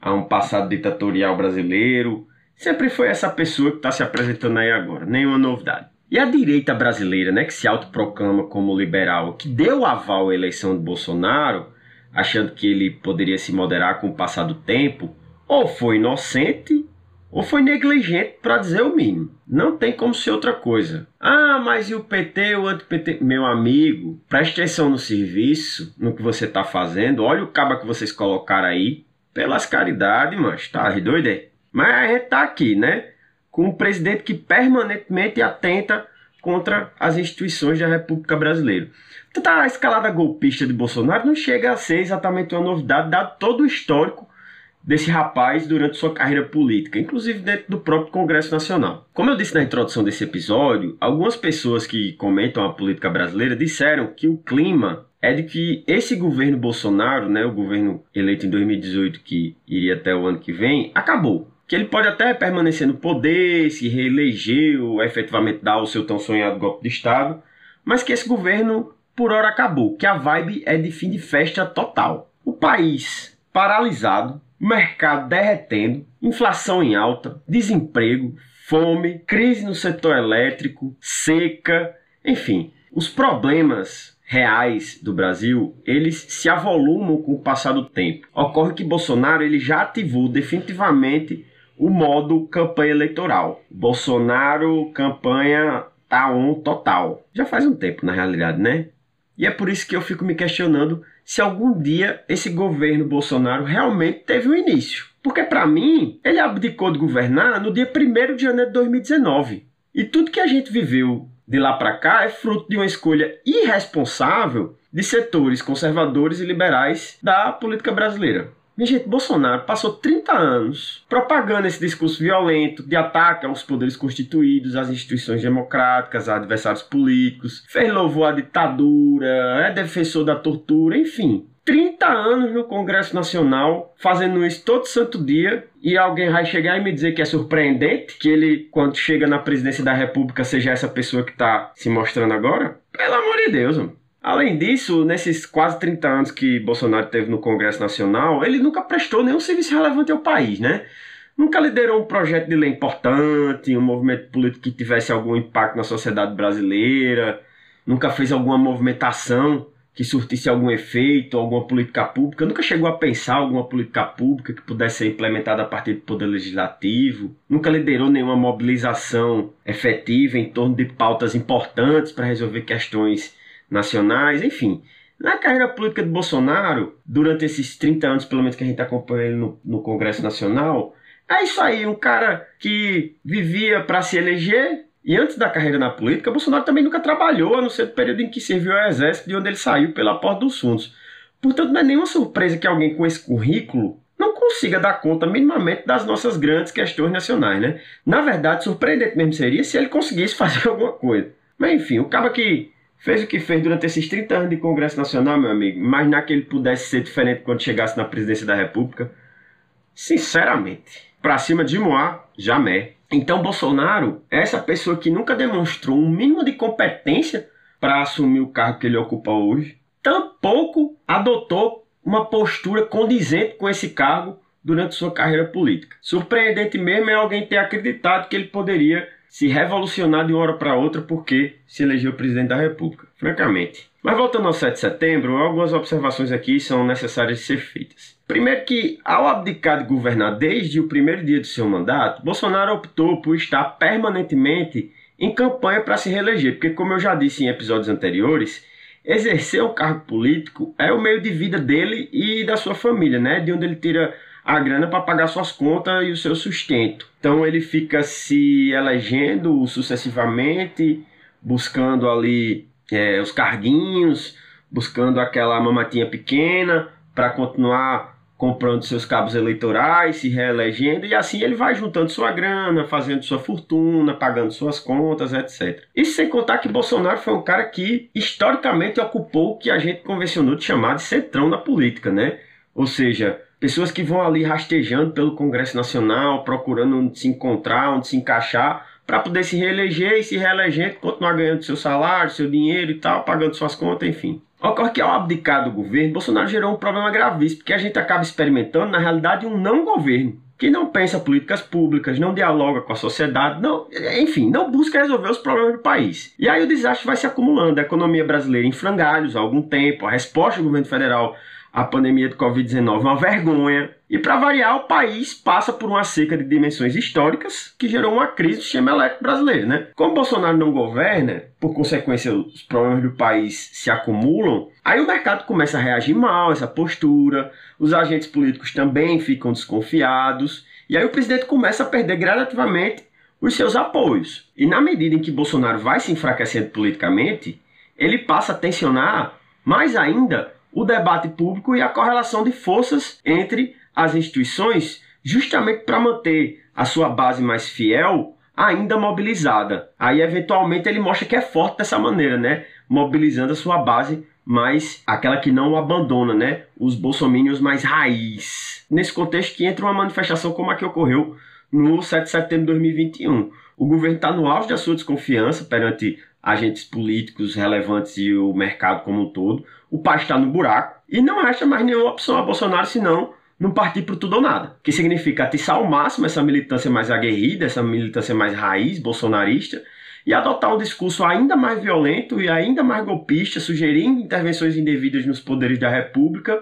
a 0.00 0.14
um 0.14 0.24
passado 0.24 0.68
ditatorial 0.70 1.36
brasileiro. 1.36 2.26
Sempre 2.56 2.88
foi 2.88 3.08
essa 3.08 3.28
pessoa 3.28 3.70
que 3.70 3.76
está 3.76 3.90
se 3.90 4.02
apresentando 4.02 4.58
aí 4.58 4.70
agora, 4.70 5.04
nenhuma 5.04 5.36
novidade. 5.36 5.91
E 6.12 6.18
a 6.18 6.26
direita 6.26 6.74
brasileira, 6.74 7.32
né, 7.32 7.42
que 7.42 7.54
se 7.54 7.66
autoproclama 7.66 8.44
como 8.44 8.78
liberal, 8.78 9.32
que 9.32 9.48
deu 9.48 9.86
aval 9.86 10.28
à 10.28 10.34
eleição 10.34 10.76
de 10.76 10.82
Bolsonaro, 10.82 11.68
achando 12.12 12.52
que 12.52 12.70
ele 12.70 12.90
poderia 12.90 13.38
se 13.38 13.50
moderar 13.50 13.98
com 13.98 14.08
o 14.08 14.14
passar 14.14 14.44
do 14.44 14.56
tempo, 14.56 15.16
ou 15.48 15.66
foi 15.66 15.96
inocente 15.96 16.84
ou 17.30 17.42
foi 17.42 17.62
negligente, 17.62 18.36
para 18.42 18.58
dizer 18.58 18.82
o 18.82 18.94
mínimo. 18.94 19.30
Não 19.48 19.78
tem 19.78 19.90
como 19.90 20.12
ser 20.12 20.32
outra 20.32 20.52
coisa. 20.52 21.08
Ah, 21.18 21.58
mas 21.64 21.88
e 21.88 21.94
o 21.94 22.04
PT, 22.04 22.56
o 22.56 22.68
anti-PT? 22.68 23.24
Meu 23.24 23.46
amigo, 23.46 24.20
preste 24.28 24.60
atenção 24.60 24.90
no 24.90 24.98
serviço, 24.98 25.94
no 25.98 26.14
que 26.14 26.22
você 26.22 26.44
está 26.44 26.62
fazendo. 26.62 27.24
Olha 27.24 27.42
o 27.42 27.46
caba 27.50 27.80
que 27.80 27.86
vocês 27.86 28.12
colocaram 28.12 28.68
aí. 28.68 29.06
Pelas 29.32 29.64
caridades, 29.64 30.38
mas 30.38 30.68
tá 30.68 30.90
doido, 30.90 31.26
é? 31.26 31.46
Mas 31.72 31.94
a 31.94 32.06
gente 32.06 32.26
tá 32.26 32.42
aqui, 32.42 32.74
né? 32.74 33.11
Com 33.52 33.66
um 33.66 33.72
presidente 33.72 34.24
que 34.24 34.34
permanentemente 34.34 35.40
atenta 35.40 36.08
contra 36.40 36.92
as 36.98 37.16
instituições 37.16 37.78
da 37.78 37.86
República 37.86 38.34
Brasileira. 38.34 38.90
Então, 39.36 39.60
a 39.60 39.66
escalada 39.66 40.10
golpista 40.10 40.66
de 40.66 40.72
Bolsonaro 40.72 41.26
não 41.26 41.36
chega 41.36 41.70
a 41.70 41.76
ser 41.76 42.00
exatamente 42.00 42.52
uma 42.54 42.64
novidade, 42.64 43.10
dado 43.10 43.38
todo 43.38 43.62
o 43.62 43.66
histórico 43.66 44.28
desse 44.82 45.10
rapaz 45.10 45.66
durante 45.66 45.96
sua 45.96 46.12
carreira 46.12 46.44
política, 46.44 46.98
inclusive 46.98 47.38
dentro 47.38 47.66
do 47.68 47.78
próprio 47.78 48.10
Congresso 48.10 48.50
Nacional. 48.50 49.08
Como 49.14 49.30
eu 49.30 49.36
disse 49.36 49.54
na 49.54 49.62
introdução 49.62 50.02
desse 50.02 50.24
episódio, 50.24 50.96
algumas 51.00 51.36
pessoas 51.36 51.86
que 51.86 52.12
comentam 52.14 52.64
a 52.64 52.72
política 52.72 53.08
brasileira 53.08 53.54
disseram 53.54 54.08
que 54.08 54.26
o 54.26 54.36
clima 54.36 55.06
é 55.20 55.32
de 55.32 55.44
que 55.44 55.84
esse 55.86 56.16
governo 56.16 56.58
Bolsonaro, 56.58 57.28
né, 57.28 57.44
o 57.44 57.52
governo 57.52 58.02
eleito 58.12 58.44
em 58.44 58.50
2018 58.50 59.20
que 59.20 59.56
iria 59.68 59.94
até 59.94 60.12
o 60.12 60.26
ano 60.26 60.40
que 60.40 60.52
vem, 60.52 60.90
acabou. 60.94 61.51
Que 61.72 61.76
ele 61.76 61.86
pode 61.86 62.06
até 62.06 62.34
permanecer 62.34 62.86
no 62.86 62.98
poder, 62.98 63.70
se 63.70 63.88
reeleger 63.88 64.78
ou 64.78 65.02
efetivamente 65.02 65.64
dar 65.64 65.80
o 65.80 65.86
seu 65.86 66.04
tão 66.04 66.18
sonhado 66.18 66.58
golpe 66.58 66.82
de 66.82 66.94
Estado, 66.94 67.42
mas 67.82 68.02
que 68.02 68.12
esse 68.12 68.28
governo 68.28 68.92
por 69.16 69.32
hora 69.32 69.48
acabou, 69.48 69.96
que 69.96 70.04
a 70.04 70.18
vibe 70.18 70.62
é 70.66 70.76
de 70.76 70.90
fim 70.90 71.08
de 71.08 71.18
festa 71.18 71.64
total. 71.64 72.30
O 72.44 72.52
país 72.52 73.40
paralisado, 73.54 74.38
mercado 74.60 75.30
derretendo, 75.30 76.06
inflação 76.20 76.82
em 76.82 76.94
alta, 76.94 77.40
desemprego, 77.48 78.36
fome, 78.66 79.20
crise 79.20 79.64
no 79.64 79.74
setor 79.74 80.18
elétrico, 80.18 80.94
seca, 81.00 81.96
enfim, 82.22 82.70
os 82.92 83.08
problemas 83.08 84.14
reais 84.26 85.00
do 85.02 85.14
Brasil, 85.14 85.74
eles 85.86 86.16
se 86.16 86.50
avolumam 86.50 87.22
com 87.22 87.32
o 87.32 87.40
passar 87.40 87.72
do 87.72 87.86
tempo. 87.86 88.28
Ocorre 88.34 88.74
que 88.74 88.84
Bolsonaro 88.84 89.42
ele 89.42 89.58
já 89.58 89.80
ativou 89.80 90.28
definitivamente 90.28 91.50
o 91.76 91.90
modo 91.90 92.46
campanha 92.46 92.92
eleitoral. 92.92 93.62
Bolsonaro 93.70 94.90
campanha 94.92 95.84
tá 96.08 96.30
on 96.30 96.54
total. 96.54 97.26
Já 97.32 97.44
faz 97.44 97.66
um 97.66 97.74
tempo, 97.74 98.04
na 98.04 98.12
realidade, 98.12 98.60
né? 98.60 98.88
E 99.36 99.46
é 99.46 99.50
por 99.50 99.68
isso 99.68 99.86
que 99.86 99.96
eu 99.96 100.02
fico 100.02 100.24
me 100.24 100.34
questionando 100.34 101.02
se 101.24 101.40
algum 101.40 101.80
dia 101.80 102.22
esse 102.28 102.50
governo 102.50 103.06
Bolsonaro 103.06 103.64
realmente 103.64 104.20
teve 104.20 104.48
um 104.48 104.54
início. 104.54 105.06
Porque 105.22 105.42
para 105.42 105.66
mim, 105.66 106.20
ele 106.24 106.38
abdicou 106.38 106.92
de 106.92 106.98
governar 106.98 107.60
no 107.60 107.72
dia 107.72 107.90
1 107.90 108.36
de 108.36 108.42
janeiro 108.42 108.70
de 108.70 108.74
2019. 108.74 109.66
E 109.94 110.04
tudo 110.04 110.30
que 110.30 110.40
a 110.40 110.46
gente 110.46 110.72
viveu 110.72 111.28
de 111.46 111.58
lá 111.58 111.74
para 111.74 111.96
cá 111.96 112.24
é 112.24 112.28
fruto 112.28 112.68
de 112.68 112.76
uma 112.76 112.86
escolha 112.86 113.38
irresponsável 113.44 114.76
de 114.92 115.02
setores 115.02 115.62
conservadores 115.62 116.40
e 116.40 116.44
liberais 116.44 117.18
da 117.22 117.52
política 117.52 117.92
brasileira. 117.92 118.50
Minha 118.82 118.98
gente, 118.98 119.08
Bolsonaro 119.08 119.62
passou 119.62 119.92
30 119.92 120.32
anos 120.32 121.04
propagando 121.08 121.68
esse 121.68 121.78
discurso 121.78 122.18
violento 122.20 122.82
de 122.82 122.96
ataque 122.96 123.46
aos 123.46 123.62
poderes 123.62 123.96
constituídos, 123.96 124.74
às 124.74 124.90
instituições 124.90 125.40
democráticas, 125.40 126.28
a 126.28 126.34
adversários 126.34 126.82
políticos, 126.82 127.64
fez 127.68 127.92
louvor 127.94 128.30
à 128.30 128.32
ditadura, 128.32 129.68
é 129.68 129.70
defensor 129.72 130.24
da 130.24 130.34
tortura, 130.34 130.98
enfim. 130.98 131.46
30 131.64 132.08
anos 132.08 132.52
no 132.52 132.64
Congresso 132.64 133.14
Nacional 133.14 133.94
fazendo 134.00 134.44
isso 134.44 134.64
todo 134.64 134.84
santo 134.86 135.24
dia 135.24 135.64
e 135.80 135.96
alguém 135.96 136.28
vai 136.28 136.44
chegar 136.44 136.76
e 136.76 136.82
me 136.82 136.90
dizer 136.90 137.12
que 137.12 137.22
é 137.22 137.24
surpreendente 137.24 138.18
que 138.18 138.28
ele, 138.28 138.68
quando 138.72 138.96
chega 138.96 139.28
na 139.28 139.38
presidência 139.38 139.84
da 139.84 139.92
República, 139.92 140.42
seja 140.42 140.72
essa 140.72 140.88
pessoa 140.88 141.22
que 141.22 141.30
está 141.30 141.70
se 141.76 141.88
mostrando 141.88 142.34
agora? 142.34 142.80
Pelo 142.90 143.14
amor 143.14 143.36
de 143.36 143.52
Deus, 143.52 143.78
mano. 143.78 144.01
Além 144.22 144.56
disso, 144.56 145.04
nesses 145.04 145.44
quase 145.44 145.80
30 145.80 146.08
anos 146.08 146.30
que 146.30 146.60
Bolsonaro 146.60 147.06
teve 147.06 147.28
no 147.28 147.38
Congresso 147.38 147.80
Nacional, 147.80 148.44
ele 148.44 148.58
nunca 148.58 148.80
prestou 148.80 149.24
nenhum 149.24 149.40
serviço 149.40 149.74
relevante 149.74 150.12
ao 150.12 150.20
país, 150.20 150.60
né? 150.60 150.86
Nunca 151.36 151.58
liderou 151.58 152.02
um 152.02 152.04
projeto 152.04 152.48
de 152.48 152.54
lei 152.54 152.70
importante, 152.70 153.76
um 153.76 153.80
movimento 153.80 154.30
político 154.30 154.62
que 154.62 154.70
tivesse 154.70 155.10
algum 155.10 155.34
impacto 155.34 155.76
na 155.76 155.82
sociedade 155.82 156.36
brasileira, 156.36 157.40
nunca 157.84 158.10
fez 158.10 158.30
alguma 158.30 158.56
movimentação 158.56 159.66
que 159.92 160.04
surtisse 160.04 160.48
algum 160.48 160.70
efeito, 160.70 161.36
alguma 161.36 161.66
política 161.66 162.04
pública, 162.04 162.46
nunca 162.46 162.62
chegou 162.62 162.88
a 162.88 162.96
pensar 162.96 163.36
alguma 163.36 163.64
política 163.64 164.04
pública 164.04 164.52
que 164.52 164.62
pudesse 164.62 164.98
ser 164.98 165.08
implementada 165.08 165.62
a 165.62 165.66
partir 165.66 165.94
do 165.94 166.00
Poder 166.00 166.26
Legislativo, 166.26 167.34
nunca 167.48 167.68
liderou 167.68 168.08
nenhuma 168.08 168.36
mobilização 168.36 169.52
efetiva 169.66 170.38
em 170.38 170.48
torno 170.48 170.76
de 170.76 170.84
pautas 170.84 171.34
importantes 171.34 172.12
para 172.12 172.26
resolver 172.26 172.62
questões 172.62 173.36
nacionais, 173.72 174.42
enfim. 174.42 174.82
Na 175.18 175.38
carreira 175.38 175.68
política 175.68 176.02
de 176.02 176.08
Bolsonaro, 176.08 176.98
durante 177.06 177.44
esses 177.44 177.76
30 177.76 178.06
anos, 178.06 178.24
pelo 178.24 178.42
menos 178.42 178.56
que 178.56 178.64
a 178.64 178.66
gente 178.66 178.80
acompanha 178.80 179.26
ele 179.26 179.36
no, 179.36 179.60
no 179.64 179.82
Congresso 179.82 180.22
Nacional, 180.22 180.94
é 181.28 181.44
isso 181.44 181.60
aí, 181.60 181.86
um 181.86 181.94
cara 181.94 182.46
que 182.58 183.16
vivia 183.24 183.82
para 183.82 184.02
se 184.02 184.18
eleger, 184.18 184.86
e 185.04 185.16
antes 185.16 185.36
da 185.36 185.48
carreira 185.48 185.78
na 185.78 185.90
política, 185.90 186.30
Bolsonaro 186.30 186.64
também 186.64 186.84
nunca 186.84 187.00
trabalhou, 187.00 187.56
a 187.56 187.62
não 187.62 187.70
ser 187.70 187.86
no 187.86 187.92
período 187.92 188.20
em 188.20 188.30
que 188.30 188.40
serviu 188.40 188.72
ao 188.72 188.88
exército, 188.88 189.28
de 189.28 189.36
onde 189.36 189.48
ele 189.48 189.56
saiu 189.56 189.92
pela 189.92 190.18
porta 190.18 190.40
dos 190.40 190.60
fundos. 190.60 190.94
Portanto, 191.40 191.72
não 191.72 191.80
é 191.80 191.84
nenhuma 191.84 192.06
surpresa 192.06 192.56
que 192.56 192.66
alguém 192.66 192.94
com 192.94 193.06
esse 193.06 193.24
currículo 193.24 194.00
não 194.18 194.34
consiga 194.34 194.78
dar 194.78 195.00
conta 195.00 195.26
minimamente 195.26 195.86
das 195.86 196.06
nossas 196.06 196.36
grandes 196.36 196.70
questões 196.70 197.10
nacionais, 197.10 197.60
né? 197.60 197.80
Na 198.06 198.20
verdade, 198.20 198.62
surpreendente 198.62 199.16
mesmo 199.16 199.32
seria 199.32 199.64
se 199.64 199.76
ele 199.76 199.88
conseguisse 199.88 200.34
fazer 200.38 200.68
alguma 200.68 200.92
coisa. 200.92 201.32
Mas 201.58 201.80
enfim, 201.80 201.98
o 201.98 202.04
cara 202.04 202.30
que 202.30 202.72
fez 203.02 203.24
o 203.24 203.26
que 203.26 203.40
fez 203.40 203.60
durante 203.60 203.84
esses 203.84 204.08
30 204.08 204.34
anos 204.36 204.50
de 204.50 204.56
Congresso 204.58 204.96
Nacional, 204.96 205.38
meu 205.38 205.50
amigo, 205.50 205.76
imaginar 205.76 206.22
que 206.22 206.32
ele 206.32 206.42
pudesse 206.42 206.88
ser 206.88 207.02
diferente 207.02 207.42
quando 207.42 207.60
chegasse 207.60 207.96
na 207.96 208.04
presidência 208.04 208.46
da 208.46 208.54
República, 208.54 209.10
sinceramente, 209.92 211.12
pra 211.20 211.36
cima 211.36 211.64
de 211.64 211.78
Moá, 211.80 212.24
jamais. 212.38 212.90
Então 213.10 213.42
Bolsonaro 213.42 214.22
é 214.30 214.40
essa 214.40 214.58
pessoa 214.60 214.96
que 214.96 215.10
nunca 215.10 215.34
demonstrou 215.34 215.98
um 215.98 216.08
mínimo 216.08 216.44
de 216.44 216.52
competência 216.52 217.50
para 217.80 218.00
assumir 218.00 218.40
o 218.40 218.48
cargo 218.48 218.78
que 218.78 218.86
ele 218.86 218.96
ocupa 218.96 219.32
hoje, 219.32 219.76
tampouco 220.00 220.96
adotou 221.06 221.84
uma 222.04 222.24
postura 222.26 222.86
condizente 222.86 223.56
com 223.56 223.68
esse 223.68 223.90
cargo 223.90 224.38
durante 224.62 224.94
sua 224.94 225.10
carreira 225.10 225.46
política. 225.46 225.96
Surpreendente 226.00 226.78
mesmo 226.78 227.10
é 227.10 227.14
alguém 227.14 227.46
ter 227.48 227.56
acreditado 227.56 228.28
que 228.28 228.36
ele 228.36 228.46
poderia 228.46 229.08
se 229.32 229.48
revolucionar 229.48 230.26
de 230.26 230.34
uma 230.34 230.42
hora 230.42 230.52
para 230.58 230.74
outra 230.74 231.00
porque 231.00 231.56
se 231.66 231.82
elegeu 231.82 232.12
presidente 232.12 232.48
da 232.48 232.56
República, 232.56 233.06
francamente. 233.16 233.90
Mas 234.02 234.14
voltando 234.14 234.46
ao 234.46 234.52
7 234.52 234.74
de 234.74 234.80
setembro, 234.80 235.38
algumas 235.38 235.72
observações 235.72 236.30
aqui 236.30 236.60
são 236.60 236.86
necessárias 236.86 237.38
de 237.38 237.44
ser 237.46 237.56
feitas. 237.56 238.14
Primeiro 238.28 238.62
que, 238.66 238.98
ao 239.02 239.26
abdicar 239.26 239.78
de 239.78 239.88
governar 239.88 240.36
desde 240.36 240.80
o 240.80 240.86
primeiro 240.86 241.24
dia 241.24 241.40
do 241.40 241.46
seu 241.46 241.66
mandato, 241.66 242.22
Bolsonaro 242.22 242.74
optou 242.74 243.22
por 243.22 243.34
estar 243.34 243.64
permanentemente 243.78 244.92
em 245.18 245.34
campanha 245.34 245.80
para 245.80 245.96
se 245.96 246.10
reeleger, 246.10 246.52
porque 246.52 246.68
como 246.68 246.92
eu 246.92 247.00
já 247.00 247.14
disse 247.14 247.42
em 247.42 247.48
episódios 247.48 247.88
anteriores, 247.88 248.66
exercer 249.02 249.64
um 249.64 249.72
cargo 249.72 250.00
político 250.00 250.74
é 250.78 250.92
o 250.92 251.00
meio 251.00 251.22
de 251.22 251.30
vida 251.30 251.58
dele 251.58 252.10
e 252.12 252.44
da 252.44 252.58
sua 252.58 252.74
família, 252.74 253.18
né? 253.18 253.40
De 253.40 253.50
onde 253.50 253.64
ele 253.64 253.76
tira 253.76 254.14
a 254.44 254.58
grana 254.58 254.86
para 254.86 255.00
pagar 255.00 255.28
suas 255.28 255.52
contas 255.52 256.06
e 256.06 256.10
o 256.10 256.16
seu 256.16 256.34
sustento. 256.34 257.06
Então 257.18 257.46
ele 257.46 257.60
fica 257.60 258.02
se 258.02 258.72
elegendo 258.72 259.66
sucessivamente, 259.66 261.04
buscando 261.40 262.08
ali 262.10 262.68
é, 262.90 263.20
os 263.20 263.30
carguinhos, 263.30 264.36
buscando 264.70 265.20
aquela 265.20 265.60
mamatinha 265.60 266.06
pequena 266.06 266.88
para 267.14 267.30
continuar 267.30 268.12
comprando 268.42 268.82
seus 268.82 269.04
cabos 269.04 269.36
eleitorais, 269.36 270.16
se 270.16 270.28
reelegendo, 270.28 271.06
e 271.06 271.14
assim 271.14 271.40
ele 271.44 271.54
vai 271.54 271.76
juntando 271.76 272.10
sua 272.10 272.32
grana, 272.32 272.84
fazendo 272.88 273.22
sua 273.22 273.38
fortuna, 273.38 274.14
pagando 274.14 274.50
suas 274.50 274.80
contas, 274.80 275.32
etc. 275.32 275.84
Isso 275.94 276.16
sem 276.16 276.28
contar 276.28 276.58
que 276.58 276.68
Bolsonaro 276.68 277.18
foi 277.18 277.34
um 277.34 277.42
cara 277.42 277.62
que 277.66 278.10
historicamente 278.12 279.00
ocupou 279.00 279.52
o 279.52 279.58
que 279.58 279.70
a 279.70 279.78
gente 279.78 280.02
convencionou 280.02 280.56
de 280.56 280.64
chamar 280.64 280.96
de 280.96 281.02
centrão 281.02 281.48
na 281.48 281.56
política, 281.56 282.10
né? 282.10 282.40
Ou 282.74 282.84
seja, 282.84 283.40
pessoas 283.62 283.92
que 283.92 284.02
vão 284.02 284.20
ali 284.20 284.42
rastejando 284.42 285.12
pelo 285.12 285.36
Congresso 285.36 285.76
Nacional, 285.76 286.42
procurando 286.42 286.98
onde 286.98 287.16
se 287.16 287.28
encontrar, 287.28 287.94
onde 287.94 288.08
se 288.08 288.16
encaixar, 288.16 288.88
para 289.06 289.20
poder 289.20 289.44
se 289.44 289.56
reeleger 289.56 290.14
e 290.14 290.24
se 290.24 290.36
reeleger, 290.36 290.96
continuar 290.98 291.34
ganhando 291.34 291.62
seu 291.62 291.76
salário, 291.76 292.32
seu 292.32 292.50
dinheiro 292.50 292.90
e 292.90 292.96
tal, 292.96 293.22
pagando 293.22 293.54
suas 293.54 293.76
contas, 293.76 294.08
enfim. 294.08 294.42
Ocorre 294.60 294.90
que 294.90 295.00
ao 295.00 295.12
abdicar 295.12 295.62
do 295.62 295.70
governo, 295.70 296.12
Bolsonaro 296.12 296.48
gerou 296.48 296.72
um 296.72 296.76
problema 296.76 297.08
gravíssimo, 297.12 297.60
porque 297.60 297.72
a 297.72 297.78
gente 297.78 297.96
acaba 297.96 298.24
experimentando, 298.24 298.90
na 298.90 298.98
realidade, 298.98 299.46
um 299.46 299.56
não 299.56 299.84
governo, 299.84 300.40
que 300.58 300.68
não 300.68 300.86
pensa 300.86 301.20
políticas 301.20 301.62
públicas, 301.62 302.18
não 302.18 302.34
dialoga 302.34 302.80
com 302.80 302.92
a 302.92 302.96
sociedade, 302.96 303.62
não, 303.62 303.86
enfim, 304.20 304.50
não 304.50 304.72
busca 304.72 304.98
resolver 304.98 305.30
os 305.30 305.38
problemas 305.38 305.74
do 305.74 305.82
país. 305.82 306.34
E 306.36 306.48
aí 306.48 306.64
o 306.64 306.68
desastre 306.68 307.06
vai 307.06 307.16
se 307.16 307.28
acumulando, 307.28 307.78
a 307.78 307.84
economia 307.84 308.24
brasileira 308.24 308.66
em 308.66 308.72
frangalhos 308.72 309.36
há 309.36 309.40
algum 309.40 309.62
tempo, 309.62 310.04
a 310.04 310.10
resposta 310.10 310.58
do 310.58 310.64
governo 310.64 310.86
federal 310.88 311.36
a 311.72 311.84
pandemia 311.84 312.28
de 312.28 312.34
Covid-19 312.34 313.00
uma 313.00 313.16
vergonha. 313.16 313.90
E 314.10 314.18
para 314.18 314.36
variar, 314.36 314.76
o 314.76 314.86
país 314.86 315.32
passa 315.32 315.72
por 315.72 315.88
uma 315.88 316.04
seca 316.04 316.36
de 316.36 316.44
dimensões 316.44 316.94
históricas 316.94 317.74
que 317.78 317.88
gerou 317.88 318.12
uma 318.12 318.26
crise 318.26 318.58
do 318.58 318.62
sistema 318.62 318.90
elétrico 318.90 319.22
brasileiro. 319.22 319.66
Né? 319.66 319.86
Como 319.96 320.14
Bolsonaro 320.14 320.56
não 320.58 320.70
governa, 320.70 321.44
por 321.58 321.72
consequência, 321.72 322.34
os 322.34 322.62
problemas 322.62 323.02
do 323.02 323.12
país 323.12 323.70
se 323.72 323.90
acumulam, 323.90 324.68
aí 324.84 325.00
o 325.00 325.06
mercado 325.06 325.46
começa 325.46 325.78
a 325.78 325.80
reagir 325.80 326.14
mal 326.14 326.52
essa 326.52 326.66
postura, 326.66 327.50
os 327.78 327.94
agentes 327.94 328.28
políticos 328.28 328.74
também 328.74 329.18
ficam 329.18 329.52
desconfiados, 329.52 330.66
e 330.90 330.96
aí 330.96 331.04
o 331.06 331.10
presidente 331.10 331.46
começa 331.46 331.84
a 331.84 331.86
perder 331.86 332.16
gradativamente 332.16 333.02
os 333.40 333.54
seus 333.54 333.74
apoios. 333.74 334.50
E 334.54 334.66
na 334.66 334.80
medida 334.80 335.14
em 335.14 335.20
que 335.20 335.30
Bolsonaro 335.30 335.78
vai 335.78 335.98
se 336.00 336.12
enfraquecendo 336.12 336.68
politicamente, 336.68 337.58
ele 337.96 338.18
passa 338.18 338.52
a 338.52 338.56
tensionar 338.56 339.38
mais 339.64 339.96
ainda 339.96 340.52
o 340.72 340.84
debate 340.84 341.28
público 341.28 341.76
e 341.76 341.82
a 341.82 341.88
correlação 341.88 342.42
de 342.42 342.52
forças 342.52 343.20
entre 343.24 343.76
as 343.94 344.14
instituições 344.14 345.02
justamente 345.22 345.84
para 345.84 346.00
manter 346.00 346.62
a 346.74 346.84
sua 346.84 347.08
base 347.08 347.42
mais 347.42 347.68
fiel 347.68 348.36
ainda 348.56 348.98
mobilizada. 348.98 349.90
Aí, 349.98 350.20
eventualmente, 350.20 350.88
ele 350.88 351.00
mostra 351.00 351.26
que 351.26 351.36
é 351.36 351.40
forte 351.40 351.78
dessa 351.78 351.98
maneira, 351.98 352.36
né? 352.36 352.64
Mobilizando 352.88 353.52
a 353.52 353.56
sua 353.56 353.78
base 353.78 354.26
mais 354.44 355.02
aquela 355.06 355.36
que 355.36 355.52
não 355.52 355.72
o 355.72 355.76
abandona, 355.76 356.34
né? 356.34 356.64
Os 356.78 356.94
bolsomínios 356.94 357.60
mais 357.60 357.84
raiz. 357.84 358.84
Nesse 358.90 359.12
contexto 359.12 359.56
que 359.56 359.64
entra 359.64 359.84
uma 359.84 359.94
manifestação 359.94 360.52
como 360.52 360.70
a 360.70 360.74
que 360.74 360.84
ocorreu 360.84 361.36
no 361.70 362.02
7 362.02 362.24
de 362.24 362.30
setembro 362.30 362.66
de 362.66 362.72
2021. 362.72 363.50
O 363.76 363.86
governo 363.86 364.16
está 364.16 364.32
no 364.32 364.46
auge 364.46 364.68
da 364.68 364.76
sua 364.76 364.94
desconfiança 364.94 365.64
perante 365.64 366.18
agentes 366.42 366.82
políticos 366.82 367.54
relevantes 367.54 368.16
e 368.16 368.34
o 368.34 368.52
mercado 368.52 369.04
como 369.04 369.22
um 369.22 369.30
todo. 369.30 369.64
O 369.90 369.98
país 369.98 370.22
está 370.22 370.36
no 370.36 370.50
buraco 370.50 371.00
e 371.08 371.20
não 371.22 371.42
resta 371.42 371.64
mais 371.64 371.84
nenhuma 371.84 372.10
opção 372.10 372.36
a 372.36 372.42
Bolsonaro 372.42 372.86
senão 372.86 373.32
não 373.60 373.70
partir 373.70 374.02
para 374.02 374.16
tudo 374.16 374.36
ou 374.36 374.42
nada. 374.42 374.76
Que 374.82 374.90
significa 374.90 375.44
atiçar 375.44 375.76
ao 375.76 375.88
máximo 375.88 376.26
essa 376.26 376.42
militância 376.42 376.90
mais 376.90 377.10
aguerrida, 377.10 377.64
essa 377.64 377.82
militância 377.82 378.34
mais 378.34 378.54
raiz 378.54 378.98
bolsonarista 378.98 379.80
e 380.26 380.34
adotar 380.34 380.74
um 380.74 380.78
discurso 380.78 381.24
ainda 381.24 381.56
mais 381.56 381.80
violento 381.80 382.40
e 382.40 382.48
ainda 382.48 382.82
mais 382.82 383.04
golpista, 383.04 383.60
sugerindo 383.60 384.20
intervenções 384.20 384.76
indevidas 384.76 385.26
nos 385.26 385.38
poderes 385.38 385.78
da 385.78 385.88
República 385.88 386.60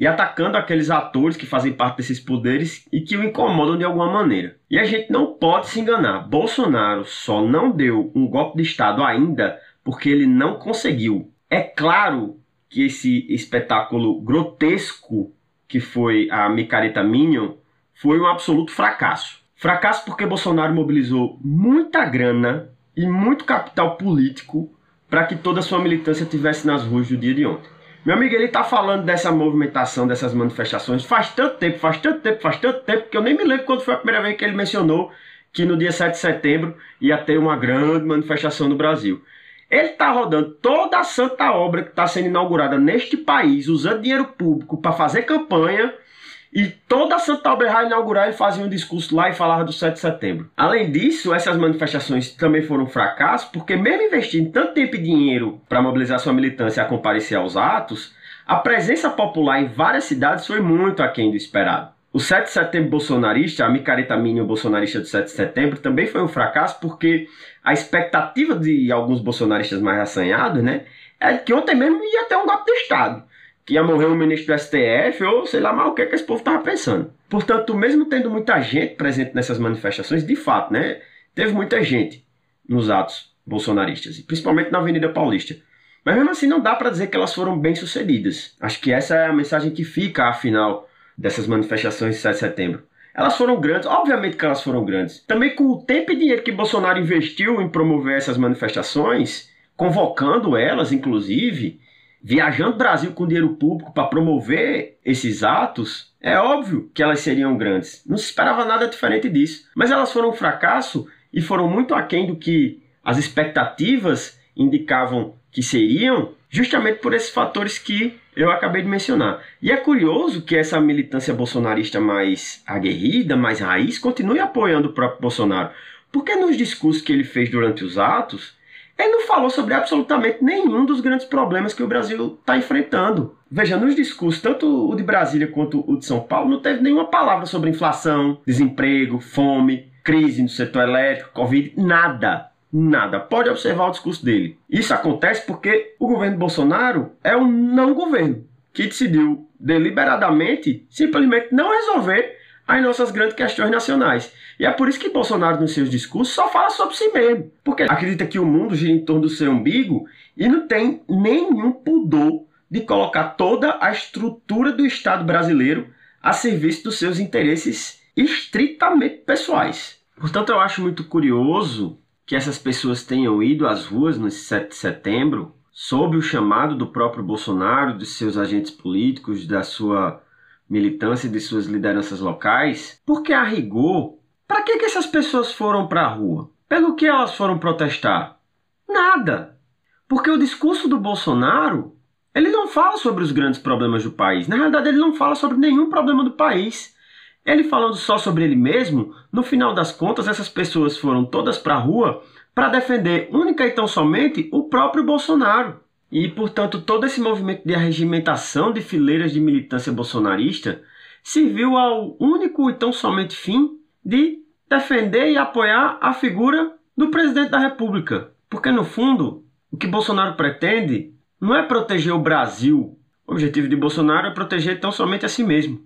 e 0.00 0.06
atacando 0.06 0.56
aqueles 0.56 0.90
atores 0.90 1.36
que 1.36 1.46
fazem 1.46 1.72
parte 1.72 1.98
desses 1.98 2.18
poderes 2.18 2.88
e 2.90 3.02
que 3.02 3.16
o 3.16 3.22
incomodam 3.22 3.78
de 3.78 3.84
alguma 3.84 4.10
maneira. 4.10 4.56
E 4.68 4.78
a 4.78 4.84
gente 4.84 5.12
não 5.12 5.34
pode 5.34 5.68
se 5.68 5.78
enganar. 5.78 6.26
Bolsonaro 6.26 7.04
só 7.04 7.46
não 7.46 7.70
deu 7.70 8.10
um 8.14 8.26
golpe 8.26 8.56
de 8.56 8.62
Estado 8.64 9.04
ainda 9.04 9.60
porque 9.84 10.08
ele 10.08 10.26
não 10.26 10.54
conseguiu. 10.54 11.30
É 11.48 11.60
claro 11.60 12.40
que 12.68 12.86
esse 12.86 13.26
espetáculo 13.32 14.20
grotesco 14.22 15.34
que 15.70 15.78
foi 15.78 16.28
a 16.32 16.48
micareta 16.48 17.00
Minion, 17.00 17.52
foi 17.94 18.20
um 18.20 18.26
absoluto 18.26 18.72
fracasso. 18.72 19.40
Fracasso 19.54 20.04
porque 20.04 20.26
Bolsonaro 20.26 20.74
mobilizou 20.74 21.38
muita 21.40 22.04
grana 22.04 22.70
e 22.96 23.06
muito 23.06 23.44
capital 23.44 23.96
político 23.96 24.74
para 25.08 25.24
que 25.24 25.36
toda 25.36 25.60
a 25.60 25.62
sua 25.62 25.78
militância 25.78 26.26
tivesse 26.26 26.66
nas 26.66 26.82
ruas 26.82 27.08
do 27.08 27.16
dia 27.16 27.32
de 27.32 27.46
ontem. 27.46 27.70
Meu 28.04 28.14
amigo, 28.14 28.34
ele 28.34 28.46
está 28.46 28.64
falando 28.64 29.04
dessa 29.04 29.30
movimentação, 29.30 30.06
dessas 30.06 30.32
manifestações 30.32 31.04
faz 31.04 31.34
tanto 31.34 31.58
tempo, 31.58 31.78
faz 31.78 31.98
tanto 31.98 32.20
tempo, 32.20 32.40
faz 32.40 32.56
tanto 32.56 32.80
tempo, 32.80 33.10
que 33.10 33.16
eu 33.16 33.22
nem 33.22 33.36
me 33.36 33.44
lembro 33.44 33.66
quando 33.66 33.82
foi 33.82 33.92
a 33.92 33.98
primeira 33.98 34.22
vez 34.22 34.38
que 34.38 34.44
ele 34.44 34.56
mencionou 34.56 35.12
que 35.52 35.66
no 35.66 35.76
dia 35.76 35.92
7 35.92 36.12
de 36.12 36.18
setembro 36.18 36.76
ia 36.98 37.18
ter 37.18 37.36
uma 37.38 37.56
grande 37.56 38.06
manifestação 38.06 38.68
no 38.68 38.76
Brasil. 38.76 39.22
Ele 39.70 39.88
está 39.88 40.10
rodando 40.10 40.50
toda 40.62 40.98
a 40.98 41.04
santa 41.04 41.52
obra 41.52 41.82
que 41.82 41.90
está 41.90 42.06
sendo 42.06 42.28
inaugurada 42.28 42.78
neste 42.78 43.18
país, 43.18 43.68
usando 43.68 44.00
dinheiro 44.00 44.24
público 44.24 44.80
para 44.80 44.92
fazer 44.92 45.22
campanha. 45.22 45.92
E 46.52 46.66
toda 46.66 47.14
a 47.14 47.18
Santa 47.20 47.54
vai 47.54 47.86
inaugurar, 47.86 48.26
ele 48.26 48.36
fazia 48.36 48.64
um 48.64 48.68
discurso 48.68 49.14
lá 49.14 49.28
e 49.28 49.34
falava 49.34 49.64
do 49.64 49.72
7 49.72 49.94
de 49.94 50.00
setembro. 50.00 50.50
Além 50.56 50.90
disso, 50.90 51.32
essas 51.32 51.56
manifestações 51.56 52.34
também 52.34 52.62
foram 52.62 52.84
um 52.84 52.88
fracasso, 52.88 53.50
porque 53.52 53.76
mesmo 53.76 54.02
investindo 54.02 54.50
tanto 54.50 54.74
tempo 54.74 54.96
e 54.96 55.02
dinheiro 55.02 55.60
para 55.68 55.80
mobilizar 55.80 56.18
sua 56.18 56.32
militância 56.32 56.82
a 56.82 56.86
comparecer 56.86 57.38
aos 57.38 57.56
atos, 57.56 58.12
a 58.44 58.56
presença 58.56 59.08
popular 59.08 59.62
em 59.62 59.68
várias 59.68 60.04
cidades 60.04 60.44
foi 60.44 60.60
muito 60.60 61.04
aquém 61.04 61.30
do 61.30 61.36
esperado. 61.36 61.92
O 62.12 62.18
7 62.18 62.46
de 62.46 62.50
setembro 62.50 62.90
bolsonarista, 62.90 63.64
a 63.64 63.68
micareta 63.68 64.16
mínima 64.16 64.44
bolsonarista 64.44 64.98
do 64.98 65.06
7 65.06 65.26
de 65.26 65.30
setembro, 65.30 65.78
também 65.78 66.08
foi 66.08 66.20
um 66.20 66.26
fracasso 66.26 66.80
porque 66.80 67.28
a 67.62 67.72
expectativa 67.72 68.56
de 68.56 68.90
alguns 68.90 69.20
bolsonaristas 69.20 69.80
mais 69.80 70.00
assanhados, 70.00 70.60
né, 70.60 70.82
é 71.20 71.34
que 71.34 71.54
ontem 71.54 71.76
mesmo 71.76 72.02
ia 72.02 72.24
ter 72.24 72.34
um 72.34 72.46
golpe 72.46 72.64
de 72.64 72.78
Estado, 72.80 73.22
ia 73.70 73.82
morrer 73.82 74.06
um 74.06 74.14
ministro 74.14 74.54
do 74.54 74.60
STF 74.60 75.22
ou 75.24 75.46
sei 75.46 75.60
lá 75.60 75.72
mais 75.72 75.90
o 75.90 75.94
que, 75.94 76.06
que 76.06 76.14
esse 76.14 76.24
povo 76.24 76.40
estava 76.40 76.62
pensando. 76.62 77.12
Portanto, 77.28 77.74
mesmo 77.74 78.06
tendo 78.06 78.30
muita 78.30 78.60
gente 78.60 78.96
presente 78.96 79.34
nessas 79.34 79.58
manifestações, 79.58 80.26
de 80.26 80.36
fato, 80.36 80.72
né, 80.72 81.00
teve 81.34 81.52
muita 81.52 81.82
gente 81.82 82.24
nos 82.68 82.90
atos 82.90 83.32
bolsonaristas, 83.46 84.18
principalmente 84.20 84.70
na 84.70 84.78
Avenida 84.78 85.08
Paulista. 85.08 85.56
Mas 86.04 86.16
mesmo 86.16 86.30
assim 86.30 86.46
não 86.46 86.60
dá 86.60 86.74
para 86.74 86.90
dizer 86.90 87.08
que 87.08 87.16
elas 87.16 87.34
foram 87.34 87.58
bem 87.58 87.74
sucedidas. 87.74 88.56
Acho 88.60 88.80
que 88.80 88.92
essa 88.92 89.14
é 89.14 89.26
a 89.26 89.32
mensagem 89.32 89.70
que 89.70 89.84
fica, 89.84 90.28
afinal, 90.28 90.88
dessas 91.16 91.46
manifestações 91.46 92.16
de 92.16 92.20
7 92.20 92.32
de 92.34 92.40
setembro. 92.40 92.82
Elas 93.14 93.36
foram 93.36 93.60
grandes, 93.60 93.86
obviamente 93.86 94.36
que 94.36 94.44
elas 94.44 94.62
foram 94.62 94.84
grandes. 94.84 95.20
Também 95.26 95.54
com 95.54 95.64
o 95.64 95.82
tempo 95.84 96.12
e 96.12 96.16
dinheiro 96.16 96.42
que 96.42 96.52
Bolsonaro 96.52 96.98
investiu 96.98 97.60
em 97.60 97.68
promover 97.68 98.16
essas 98.16 98.38
manifestações, 98.38 99.50
convocando 99.76 100.56
elas, 100.56 100.92
inclusive, 100.92 101.80
viajando 102.22 102.74
o 102.74 102.78
Brasil 102.78 103.12
com 103.12 103.26
dinheiro 103.26 103.54
público 103.56 103.92
para 103.92 104.08
promover 104.08 104.98
esses 105.04 105.42
atos, 105.42 106.12
é 106.20 106.38
óbvio 106.38 106.90
que 106.92 107.02
elas 107.02 107.20
seriam 107.20 107.56
grandes. 107.56 108.02
Não 108.06 108.16
se 108.16 108.26
esperava 108.26 108.64
nada 108.64 108.86
diferente 108.86 109.28
disso. 109.28 109.68
Mas 109.74 109.90
elas 109.90 110.12
foram 110.12 110.30
um 110.30 110.34
fracasso 110.34 111.06
e 111.32 111.40
foram 111.40 111.68
muito 111.68 111.94
aquém 111.94 112.26
do 112.26 112.36
que 112.36 112.82
as 113.02 113.16
expectativas 113.16 114.38
indicavam 114.56 115.34
que 115.50 115.62
seriam, 115.62 116.32
justamente 116.48 116.98
por 116.98 117.14
esses 117.14 117.30
fatores 117.30 117.78
que 117.78 118.18
eu 118.36 118.50
acabei 118.50 118.82
de 118.82 118.88
mencionar. 118.88 119.42
E 119.60 119.72
é 119.72 119.76
curioso 119.76 120.42
que 120.42 120.56
essa 120.56 120.80
militância 120.80 121.34
bolsonarista 121.34 122.00
mais 122.00 122.62
aguerrida, 122.66 123.36
mais 123.36 123.60
raiz, 123.60 123.98
continue 123.98 124.38
apoiando 124.38 124.88
o 124.88 124.92
próprio 124.92 125.20
Bolsonaro. 125.20 125.70
Porque 126.12 126.34
nos 126.36 126.56
discursos 126.56 127.02
que 127.02 127.12
ele 127.12 127.24
fez 127.24 127.50
durante 127.50 127.84
os 127.84 127.98
atos, 127.98 128.54
ele 129.00 129.12
não 129.12 129.26
falou 129.26 129.50
sobre 129.50 129.74
absolutamente 129.74 130.42
nenhum 130.42 130.84
dos 130.84 131.00
grandes 131.00 131.26
problemas 131.26 131.72
que 131.72 131.82
o 131.82 131.88
Brasil 131.88 132.38
está 132.40 132.56
enfrentando. 132.56 133.36
Veja, 133.50 133.76
nos 133.76 133.94
discursos, 133.94 134.40
tanto 134.40 134.90
o 134.90 134.94
de 134.94 135.02
Brasília 135.02 135.48
quanto 135.48 135.84
o 135.90 135.98
de 135.98 136.06
São 136.06 136.20
Paulo, 136.20 136.50
não 136.50 136.60
teve 136.60 136.82
nenhuma 136.82 137.10
palavra 137.10 137.46
sobre 137.46 137.70
inflação, 137.70 138.40
desemprego, 138.46 139.20
fome, 139.20 139.90
crise 140.04 140.42
no 140.42 140.48
setor 140.48 140.82
elétrico, 140.82 141.32
Covid, 141.32 141.74
nada. 141.76 142.50
Nada. 142.72 143.18
Pode 143.18 143.50
observar 143.50 143.88
o 143.88 143.90
discurso 143.90 144.24
dele. 144.24 144.56
Isso 144.68 144.94
acontece 144.94 145.44
porque 145.44 145.96
o 145.98 146.06
governo 146.06 146.38
Bolsonaro 146.38 147.10
é 147.24 147.36
um 147.36 147.50
não 147.50 147.94
governo 147.94 148.44
que 148.72 148.86
decidiu 148.86 149.48
deliberadamente 149.58 150.86
simplesmente 150.88 151.48
não 151.52 151.70
resolver 151.70 152.36
as 152.78 152.82
nossas 152.82 153.10
grandes 153.10 153.34
questões 153.34 153.70
nacionais. 153.70 154.32
E 154.58 154.66
é 154.66 154.70
por 154.70 154.88
isso 154.88 155.00
que 155.00 155.08
Bolsonaro, 155.08 155.60
nos 155.60 155.72
seus 155.72 155.90
discursos, 155.90 156.34
só 156.34 156.48
fala 156.48 156.70
sobre 156.70 156.94
si 156.94 157.10
mesmo. 157.12 157.50
Porque 157.64 157.84
acredita 157.84 158.26
que 158.26 158.38
o 158.38 158.46
mundo 158.46 158.74
gira 158.74 158.92
em 158.92 159.04
torno 159.04 159.22
do 159.22 159.28
seu 159.28 159.50
umbigo 159.50 160.06
e 160.36 160.48
não 160.48 160.66
tem 160.66 161.02
nenhum 161.08 161.72
pudor 161.72 162.44
de 162.70 162.80
colocar 162.82 163.30
toda 163.30 163.78
a 163.80 163.90
estrutura 163.90 164.70
do 164.70 164.86
Estado 164.86 165.24
brasileiro 165.24 165.88
a 166.22 166.32
serviço 166.32 166.84
dos 166.84 166.98
seus 166.98 167.18
interesses 167.18 168.02
estritamente 168.16 169.22
pessoais. 169.24 169.98
Portanto, 170.16 170.50
eu 170.50 170.60
acho 170.60 170.82
muito 170.82 171.04
curioso 171.04 171.98
que 172.26 172.36
essas 172.36 172.58
pessoas 172.58 173.02
tenham 173.02 173.42
ido 173.42 173.66
às 173.66 173.86
ruas 173.86 174.18
no 174.18 174.30
7 174.30 174.68
de 174.68 174.76
setembro, 174.76 175.54
sob 175.72 176.16
o 176.16 176.22
chamado 176.22 176.76
do 176.76 176.86
próprio 176.86 177.24
Bolsonaro, 177.24 177.96
de 177.96 178.06
seus 178.06 178.36
agentes 178.36 178.70
políticos, 178.70 179.46
da 179.46 179.62
sua 179.62 180.22
militância 180.70 181.26
e 181.26 181.30
de 181.30 181.40
suas 181.40 181.66
lideranças 181.66 182.20
locais, 182.20 183.02
porque 183.04 183.32
a 183.32 183.42
rigor, 183.42 184.18
para 184.46 184.62
que, 184.62 184.78
que 184.78 184.84
essas 184.84 185.06
pessoas 185.06 185.52
foram 185.52 185.88
para 185.88 186.02
a 186.02 186.14
rua? 186.14 186.48
Pelo 186.68 186.94
que 186.94 187.06
elas 187.06 187.34
foram 187.34 187.58
protestar? 187.58 188.38
Nada. 188.88 189.58
Porque 190.08 190.30
o 190.30 190.38
discurso 190.38 190.88
do 190.88 190.96
Bolsonaro, 190.96 191.96
ele 192.32 192.50
não 192.50 192.68
fala 192.68 192.96
sobre 192.96 193.24
os 193.24 193.32
grandes 193.32 193.58
problemas 193.58 194.04
do 194.04 194.12
país. 194.12 194.46
Na 194.46 194.54
realidade, 194.54 194.88
ele 194.88 194.98
não 194.98 195.14
fala 195.14 195.34
sobre 195.34 195.58
nenhum 195.58 195.90
problema 195.90 196.22
do 196.22 196.32
país. 196.32 196.96
Ele 197.44 197.64
falando 197.64 197.96
só 197.96 198.16
sobre 198.16 198.44
ele 198.44 198.56
mesmo, 198.56 199.12
no 199.32 199.42
final 199.42 199.74
das 199.74 199.90
contas, 199.90 200.28
essas 200.28 200.48
pessoas 200.48 200.96
foram 200.96 201.24
todas 201.24 201.58
para 201.58 201.74
a 201.74 201.78
rua 201.78 202.22
para 202.54 202.68
defender 202.68 203.28
única 203.32 203.66
e 203.66 203.70
tão 203.72 203.88
somente 203.88 204.48
o 204.52 204.68
próprio 204.68 205.04
Bolsonaro. 205.04 205.80
E, 206.10 206.28
portanto, 206.28 206.80
todo 206.80 207.06
esse 207.06 207.20
movimento 207.20 207.62
de 207.64 207.74
arregimentação 207.74 208.72
de 208.72 208.80
fileiras 208.80 209.32
de 209.32 209.40
militância 209.40 209.92
bolsonarista 209.92 210.82
serviu 211.22 211.76
ao 211.76 212.16
único 212.18 212.68
e 212.68 212.74
tão 212.74 212.92
somente 212.92 213.36
fim 213.36 213.78
de 214.04 214.38
defender 214.68 215.30
e 215.30 215.36
apoiar 215.36 215.98
a 216.00 216.12
figura 216.12 216.72
do 216.96 217.10
presidente 217.10 217.50
da 217.50 217.58
República. 217.58 218.32
Porque, 218.48 218.70
no 218.70 218.84
fundo, 218.84 219.44
o 219.70 219.76
que 219.76 219.86
Bolsonaro 219.86 220.34
pretende 220.34 221.14
não 221.40 221.54
é 221.54 221.62
proteger 221.62 222.12
o 222.12 222.18
Brasil. 222.18 222.98
O 223.26 223.32
objetivo 223.32 223.68
de 223.68 223.76
Bolsonaro 223.76 224.26
é 224.26 224.34
proteger 224.34 224.80
tão 224.80 224.90
somente 224.90 225.24
a 225.24 225.28
si 225.28 225.44
mesmo. 225.44 225.80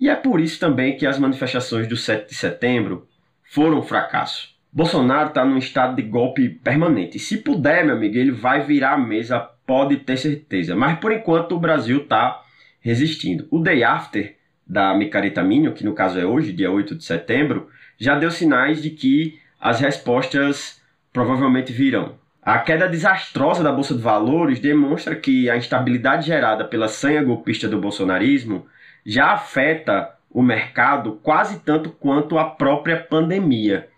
E 0.00 0.08
é 0.08 0.16
por 0.16 0.40
isso 0.40 0.58
também 0.58 0.96
que 0.96 1.06
as 1.06 1.18
manifestações 1.18 1.86
do 1.86 1.96
7 1.96 2.28
de 2.30 2.34
setembro 2.34 3.06
foram 3.44 3.80
um 3.80 3.82
fracasso. 3.82 4.48
Bolsonaro 4.72 5.30
está 5.30 5.44
num 5.44 5.58
estado 5.58 5.96
de 5.96 6.02
golpe 6.02 6.48
permanente. 6.48 7.18
Se 7.18 7.38
puder, 7.38 7.84
meu 7.84 7.96
amigo, 7.96 8.16
ele 8.16 8.30
vai 8.30 8.64
virar 8.64 8.92
a 8.92 8.98
mesa, 8.98 9.40
pode 9.66 9.96
ter 9.96 10.16
certeza. 10.16 10.76
Mas 10.76 10.98
por 10.98 11.12
enquanto 11.12 11.56
o 11.56 11.60
Brasil 11.60 12.02
está 12.02 12.40
resistindo. 12.80 13.46
O 13.50 13.58
day 13.58 13.82
after 13.82 14.36
da 14.66 14.94
Micareta 14.94 15.42
Minho, 15.42 15.74
que 15.74 15.84
no 15.84 15.92
caso 15.92 16.18
é 16.18 16.24
hoje, 16.24 16.52
dia 16.52 16.70
8 16.70 16.94
de 16.94 17.04
setembro, 17.04 17.68
já 17.98 18.14
deu 18.16 18.30
sinais 18.30 18.80
de 18.80 18.90
que 18.90 19.38
as 19.60 19.80
respostas 19.80 20.80
provavelmente 21.12 21.72
virão. 21.72 22.14
A 22.42 22.58
queda 22.58 22.88
desastrosa 22.88 23.62
da 23.62 23.72
Bolsa 23.72 23.94
de 23.94 24.00
Valores 24.00 24.60
demonstra 24.60 25.14
que 25.14 25.50
a 25.50 25.56
instabilidade 25.56 26.26
gerada 26.26 26.64
pela 26.64 26.88
sanha 26.88 27.22
golpista 27.22 27.68
do 27.68 27.80
bolsonarismo 27.80 28.66
já 29.04 29.32
afeta 29.32 30.14
o 30.30 30.42
mercado 30.42 31.18
quase 31.22 31.60
tanto 31.60 31.90
quanto 31.90 32.38
a 32.38 32.44
própria 32.44 32.96
pandemia. 32.96 33.89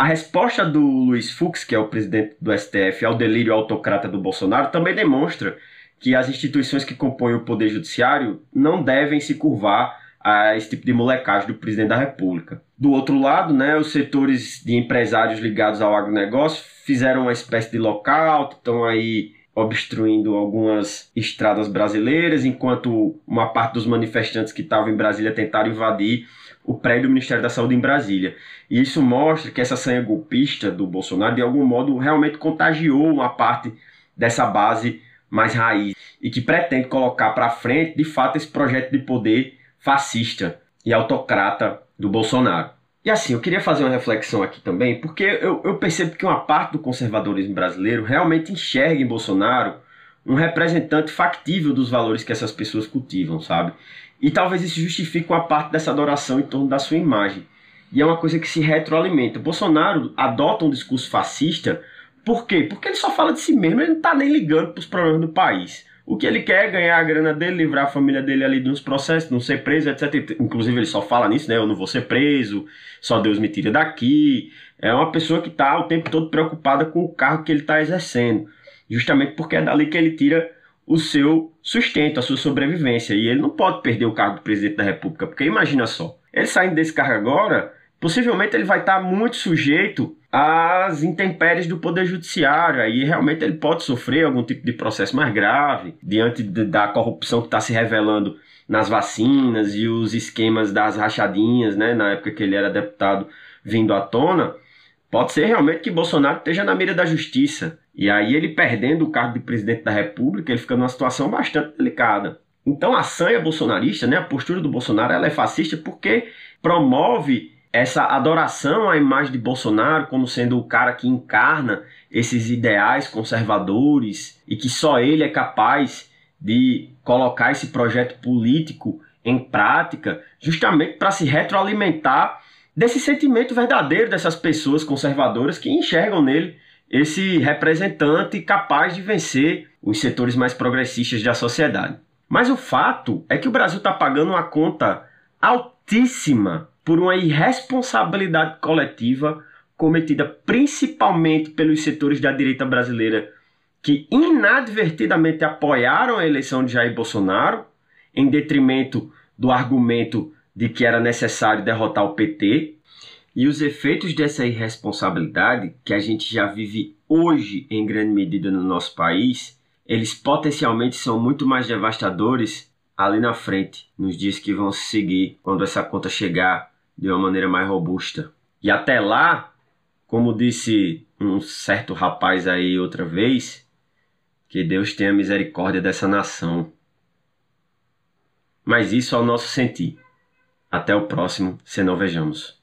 A 0.00 0.04
resposta 0.04 0.64
do 0.64 0.80
Luiz 0.80 1.30
Fux, 1.30 1.62
que 1.62 1.74
é 1.74 1.78
o 1.78 1.88
presidente 1.88 2.34
do 2.40 2.56
STF, 2.56 3.04
ao 3.04 3.18
delírio 3.18 3.52
autocrata 3.52 4.08
do 4.08 4.18
Bolsonaro 4.18 4.70
também 4.70 4.94
demonstra 4.94 5.58
que 5.98 6.14
as 6.14 6.26
instituições 6.26 6.84
que 6.84 6.94
compõem 6.94 7.34
o 7.34 7.44
Poder 7.44 7.68
Judiciário 7.68 8.40
não 8.50 8.82
devem 8.82 9.20
se 9.20 9.34
curvar 9.34 10.00
a 10.18 10.56
esse 10.56 10.70
tipo 10.70 10.86
de 10.86 10.94
molecagem 10.94 11.48
do 11.48 11.54
presidente 11.58 11.88
da 11.88 11.98
República. 11.98 12.62
Do 12.78 12.92
outro 12.92 13.20
lado, 13.20 13.52
né, 13.52 13.76
os 13.76 13.92
setores 13.92 14.64
de 14.64 14.74
empresários 14.74 15.38
ligados 15.38 15.82
ao 15.82 15.94
agronegócio 15.94 16.64
fizeram 16.86 17.24
uma 17.24 17.32
espécie 17.32 17.70
de 17.70 17.76
lockout, 17.76 18.54
estão 18.54 18.86
aí 18.86 19.32
obstruindo 19.54 20.34
algumas 20.34 21.12
estradas 21.14 21.68
brasileiras, 21.68 22.46
enquanto 22.46 23.20
uma 23.26 23.52
parte 23.52 23.74
dos 23.74 23.86
manifestantes 23.86 24.50
que 24.50 24.62
estavam 24.62 24.88
em 24.88 24.96
Brasília 24.96 25.34
tentaram 25.34 25.70
invadir 25.70 26.26
o 26.64 26.74
prédio 26.74 27.04
do 27.04 27.08
Ministério 27.08 27.42
da 27.42 27.48
Saúde 27.48 27.74
em 27.74 27.80
Brasília. 27.80 28.36
E 28.68 28.80
isso 28.80 29.02
mostra 29.02 29.50
que 29.50 29.60
essa 29.60 29.76
sanha 29.76 30.02
golpista 30.02 30.70
do 30.70 30.86
Bolsonaro, 30.86 31.34
de 31.34 31.42
algum 31.42 31.64
modo, 31.64 31.96
realmente 31.98 32.38
contagiou 32.38 33.06
uma 33.12 33.28
parte 33.30 33.72
dessa 34.16 34.46
base 34.46 35.02
mais 35.28 35.54
raiz 35.54 35.94
e 36.20 36.30
que 36.30 36.40
pretende 36.40 36.88
colocar 36.88 37.30
para 37.30 37.50
frente, 37.50 37.96
de 37.96 38.04
fato, 38.04 38.36
esse 38.36 38.46
projeto 38.46 38.90
de 38.90 38.98
poder 38.98 39.58
fascista 39.78 40.60
e 40.84 40.92
autocrata 40.92 41.80
do 41.98 42.08
Bolsonaro. 42.08 42.70
E 43.02 43.10
assim, 43.10 43.32
eu 43.32 43.40
queria 43.40 43.60
fazer 43.60 43.82
uma 43.82 43.90
reflexão 43.90 44.42
aqui 44.42 44.60
também, 44.60 45.00
porque 45.00 45.24
eu, 45.24 45.62
eu 45.64 45.76
percebo 45.78 46.14
que 46.14 46.24
uma 46.24 46.40
parte 46.40 46.72
do 46.72 46.78
conservadorismo 46.78 47.54
brasileiro 47.54 48.04
realmente 48.04 48.52
enxerga 48.52 49.00
em 49.00 49.06
Bolsonaro 49.06 49.76
um 50.26 50.34
representante 50.34 51.10
factível 51.10 51.72
dos 51.72 51.88
valores 51.88 52.22
que 52.22 52.32
essas 52.32 52.52
pessoas 52.52 52.86
cultivam, 52.86 53.40
sabe? 53.40 53.72
E 54.20 54.30
talvez 54.30 54.62
isso 54.62 54.80
justifique 54.80 55.30
uma 55.30 55.44
parte 55.44 55.72
dessa 55.72 55.90
adoração 55.90 56.38
em 56.38 56.44
torno 56.44 56.68
da 56.68 56.78
sua 56.78 56.96
imagem. 56.96 57.46
E 57.92 58.00
é 58.00 58.06
uma 58.06 58.18
coisa 58.18 58.38
que 58.38 58.48
se 58.48 58.60
retroalimenta. 58.60 59.38
Bolsonaro 59.38 60.12
adota 60.16 60.64
um 60.64 60.70
discurso 60.70 61.10
fascista, 61.10 61.82
por 62.24 62.46
quê? 62.46 62.66
Porque 62.68 62.88
ele 62.88 62.96
só 62.96 63.10
fala 63.10 63.32
de 63.32 63.40
si 63.40 63.54
mesmo, 63.54 63.80
ele 63.80 63.90
não 63.90 63.96
está 63.96 64.14
nem 64.14 64.30
ligando 64.30 64.72
para 64.72 64.80
os 64.80 64.86
problemas 64.86 65.22
do 65.22 65.28
país. 65.28 65.86
O 66.04 66.16
que 66.16 66.26
ele 66.26 66.42
quer 66.42 66.66
é 66.66 66.70
ganhar 66.70 66.98
a 66.98 67.02
grana 67.04 67.32
dele, 67.32 67.58
livrar 67.58 67.84
a 67.84 67.88
família 67.88 68.20
dele 68.20 68.44
ali 68.44 68.68
uns 68.68 68.80
processos, 68.80 69.30
não 69.30 69.40
ser 69.40 69.62
preso, 69.62 69.88
etc. 69.88 70.36
Inclusive 70.40 70.76
ele 70.76 70.86
só 70.86 71.00
fala 71.00 71.28
nisso, 71.28 71.48
né? 71.48 71.56
Eu 71.56 71.66
não 71.66 71.74
vou 71.74 71.86
ser 71.86 72.02
preso, 72.02 72.66
só 73.00 73.20
Deus 73.20 73.38
me 73.38 73.48
tira 73.48 73.70
daqui. 73.70 74.52
É 74.78 74.92
uma 74.92 75.12
pessoa 75.12 75.40
que 75.40 75.48
está 75.48 75.78
o 75.78 75.84
tempo 75.84 76.10
todo 76.10 76.30
preocupada 76.30 76.84
com 76.84 77.04
o 77.04 77.14
cargo 77.14 77.44
que 77.44 77.52
ele 77.52 77.60
está 77.60 77.80
exercendo. 77.80 78.48
Justamente 78.88 79.34
porque 79.34 79.56
é 79.56 79.62
dali 79.62 79.86
que 79.86 79.96
ele 79.96 80.16
tira 80.16 80.50
o 80.90 80.98
seu 80.98 81.52
sustento, 81.62 82.18
a 82.18 82.22
sua 82.22 82.36
sobrevivência. 82.36 83.14
E 83.14 83.28
ele 83.28 83.40
não 83.40 83.50
pode 83.50 83.80
perder 83.80 84.06
o 84.06 84.12
cargo 84.12 84.38
de 84.38 84.40
presidente 84.40 84.74
da 84.74 84.82
República, 84.82 85.24
porque 85.24 85.44
imagina 85.44 85.86
só, 85.86 86.18
ele 86.32 86.46
saindo 86.46 86.74
desse 86.74 86.92
cargo 86.92 87.14
agora, 87.14 87.72
possivelmente 88.00 88.56
ele 88.56 88.64
vai 88.64 88.80
estar 88.80 89.00
muito 89.00 89.36
sujeito 89.36 90.16
às 90.32 91.04
intempéries 91.04 91.68
do 91.68 91.78
Poder 91.78 92.04
Judiciário. 92.06 92.82
Aí 92.82 93.04
realmente 93.04 93.44
ele 93.44 93.52
pode 93.52 93.84
sofrer 93.84 94.24
algum 94.24 94.42
tipo 94.42 94.66
de 94.66 94.72
processo 94.72 95.14
mais 95.14 95.32
grave 95.32 95.94
diante 96.02 96.42
da 96.42 96.88
corrupção 96.88 97.40
que 97.40 97.46
está 97.46 97.60
se 97.60 97.72
revelando 97.72 98.36
nas 98.68 98.88
vacinas 98.88 99.76
e 99.76 99.86
os 99.86 100.12
esquemas 100.12 100.72
das 100.72 100.96
rachadinhas, 100.96 101.76
né, 101.76 101.94
na 101.94 102.14
época 102.14 102.32
que 102.32 102.42
ele 102.42 102.56
era 102.56 102.68
deputado, 102.68 103.28
vindo 103.64 103.94
à 103.94 104.00
tona. 104.00 104.56
Pode 105.10 105.32
ser 105.32 105.46
realmente 105.46 105.80
que 105.80 105.90
Bolsonaro 105.90 106.38
esteja 106.38 106.62
na 106.62 106.74
mira 106.74 106.94
da 106.94 107.04
justiça. 107.04 107.78
E 107.94 108.08
aí 108.08 108.34
ele 108.34 108.50
perdendo 108.50 109.04
o 109.04 109.10
cargo 109.10 109.34
de 109.34 109.40
presidente 109.40 109.82
da 109.82 109.90
República, 109.90 110.52
ele 110.52 110.60
fica 110.60 110.76
numa 110.76 110.88
situação 110.88 111.28
bastante 111.28 111.76
delicada. 111.76 112.40
Então 112.64 112.94
a 112.94 113.02
sanha 113.02 113.40
bolsonarista, 113.40 114.06
né, 114.06 114.16
a 114.16 114.22
postura 114.22 114.60
do 114.60 114.68
Bolsonaro, 114.68 115.12
ela 115.12 115.26
é 115.26 115.30
fascista 115.30 115.76
porque 115.76 116.28
promove 116.62 117.52
essa 117.72 118.04
adoração 118.04 118.88
à 118.88 118.96
imagem 118.96 119.32
de 119.32 119.38
Bolsonaro 119.38 120.06
como 120.06 120.26
sendo 120.26 120.58
o 120.58 120.64
cara 120.64 120.92
que 120.92 121.08
encarna 121.08 121.82
esses 122.10 122.50
ideais 122.50 123.08
conservadores 123.08 124.42
e 124.46 124.56
que 124.56 124.68
só 124.68 124.98
ele 124.98 125.22
é 125.22 125.28
capaz 125.28 126.10
de 126.40 126.90
colocar 127.02 127.52
esse 127.52 127.68
projeto 127.68 128.20
político 128.20 129.00
em 129.24 129.38
prática, 129.38 130.22
justamente 130.40 130.96
para 130.96 131.10
se 131.10 131.24
retroalimentar 131.24 132.40
desse 132.80 132.98
sentimento 132.98 133.54
verdadeiro 133.54 134.08
dessas 134.08 134.34
pessoas 134.34 134.82
conservadoras 134.82 135.58
que 135.58 135.68
enxergam 135.68 136.22
nele 136.22 136.56
esse 136.90 137.36
representante 137.36 138.40
capaz 138.40 138.94
de 138.94 139.02
vencer 139.02 139.68
os 139.82 140.00
setores 140.00 140.34
mais 140.34 140.54
progressistas 140.54 141.22
da 141.22 141.34
sociedade. 141.34 141.98
Mas 142.26 142.48
o 142.48 142.56
fato 142.56 143.22
é 143.28 143.36
que 143.36 143.46
o 143.46 143.50
Brasil 143.50 143.76
está 143.76 143.92
pagando 143.92 144.30
uma 144.30 144.44
conta 144.44 145.06
altíssima 145.38 146.70
por 146.82 146.98
uma 146.98 147.14
irresponsabilidade 147.14 148.60
coletiva 148.62 149.44
cometida 149.76 150.24
principalmente 150.24 151.50
pelos 151.50 151.82
setores 151.82 152.18
da 152.18 152.32
direita 152.32 152.64
brasileira 152.64 153.30
que 153.82 154.08
inadvertidamente 154.10 155.44
apoiaram 155.44 156.16
a 156.16 156.26
eleição 156.26 156.64
de 156.64 156.72
Jair 156.72 156.94
Bolsonaro 156.94 157.66
em 158.14 158.30
detrimento 158.30 159.12
do 159.36 159.50
argumento 159.50 160.32
de 160.54 160.68
que 160.68 160.84
era 160.84 161.00
necessário 161.00 161.64
derrotar 161.64 162.04
o 162.04 162.14
PT. 162.14 162.76
E 163.34 163.46
os 163.46 163.60
efeitos 163.62 164.14
dessa 164.14 164.44
irresponsabilidade 164.44 165.74
que 165.84 165.94
a 165.94 165.98
gente 165.98 166.32
já 166.32 166.46
vive 166.46 166.96
hoje 167.08 167.66
em 167.70 167.86
grande 167.86 168.12
medida 168.12 168.50
no 168.50 168.62
nosso 168.62 168.94
país, 168.94 169.60
eles 169.86 170.14
potencialmente 170.14 170.96
são 170.96 171.18
muito 171.18 171.46
mais 171.46 171.66
devastadores 171.66 172.72
ali 172.96 173.18
na 173.18 173.32
frente, 173.32 173.88
nos 173.98 174.16
dias 174.16 174.38
que 174.38 174.52
vão 174.52 174.70
se 174.70 174.82
seguir, 174.90 175.38
quando 175.42 175.64
essa 175.64 175.82
conta 175.82 176.08
chegar 176.08 176.70
de 176.96 177.08
uma 177.08 177.18
maneira 177.18 177.48
mais 177.48 177.66
robusta. 177.66 178.30
E 178.62 178.70
até 178.70 179.00
lá, 179.00 179.54
como 180.06 180.36
disse 180.36 181.06
um 181.18 181.40
certo 181.40 181.94
rapaz 181.94 182.46
aí 182.46 182.78
outra 182.78 183.04
vez, 183.04 183.66
que 184.48 184.62
Deus 184.62 184.92
tenha 184.92 185.12
misericórdia 185.12 185.80
dessa 185.80 186.06
nação. 186.06 186.72
Mas 188.64 188.92
isso 188.92 189.16
ao 189.16 189.24
nosso 189.24 189.48
sentir. 189.48 189.98
Até 190.70 190.94
o 190.94 191.08
próximo, 191.08 191.58
se 191.64 191.82
não 191.82 191.96
vejamos. 191.96 192.59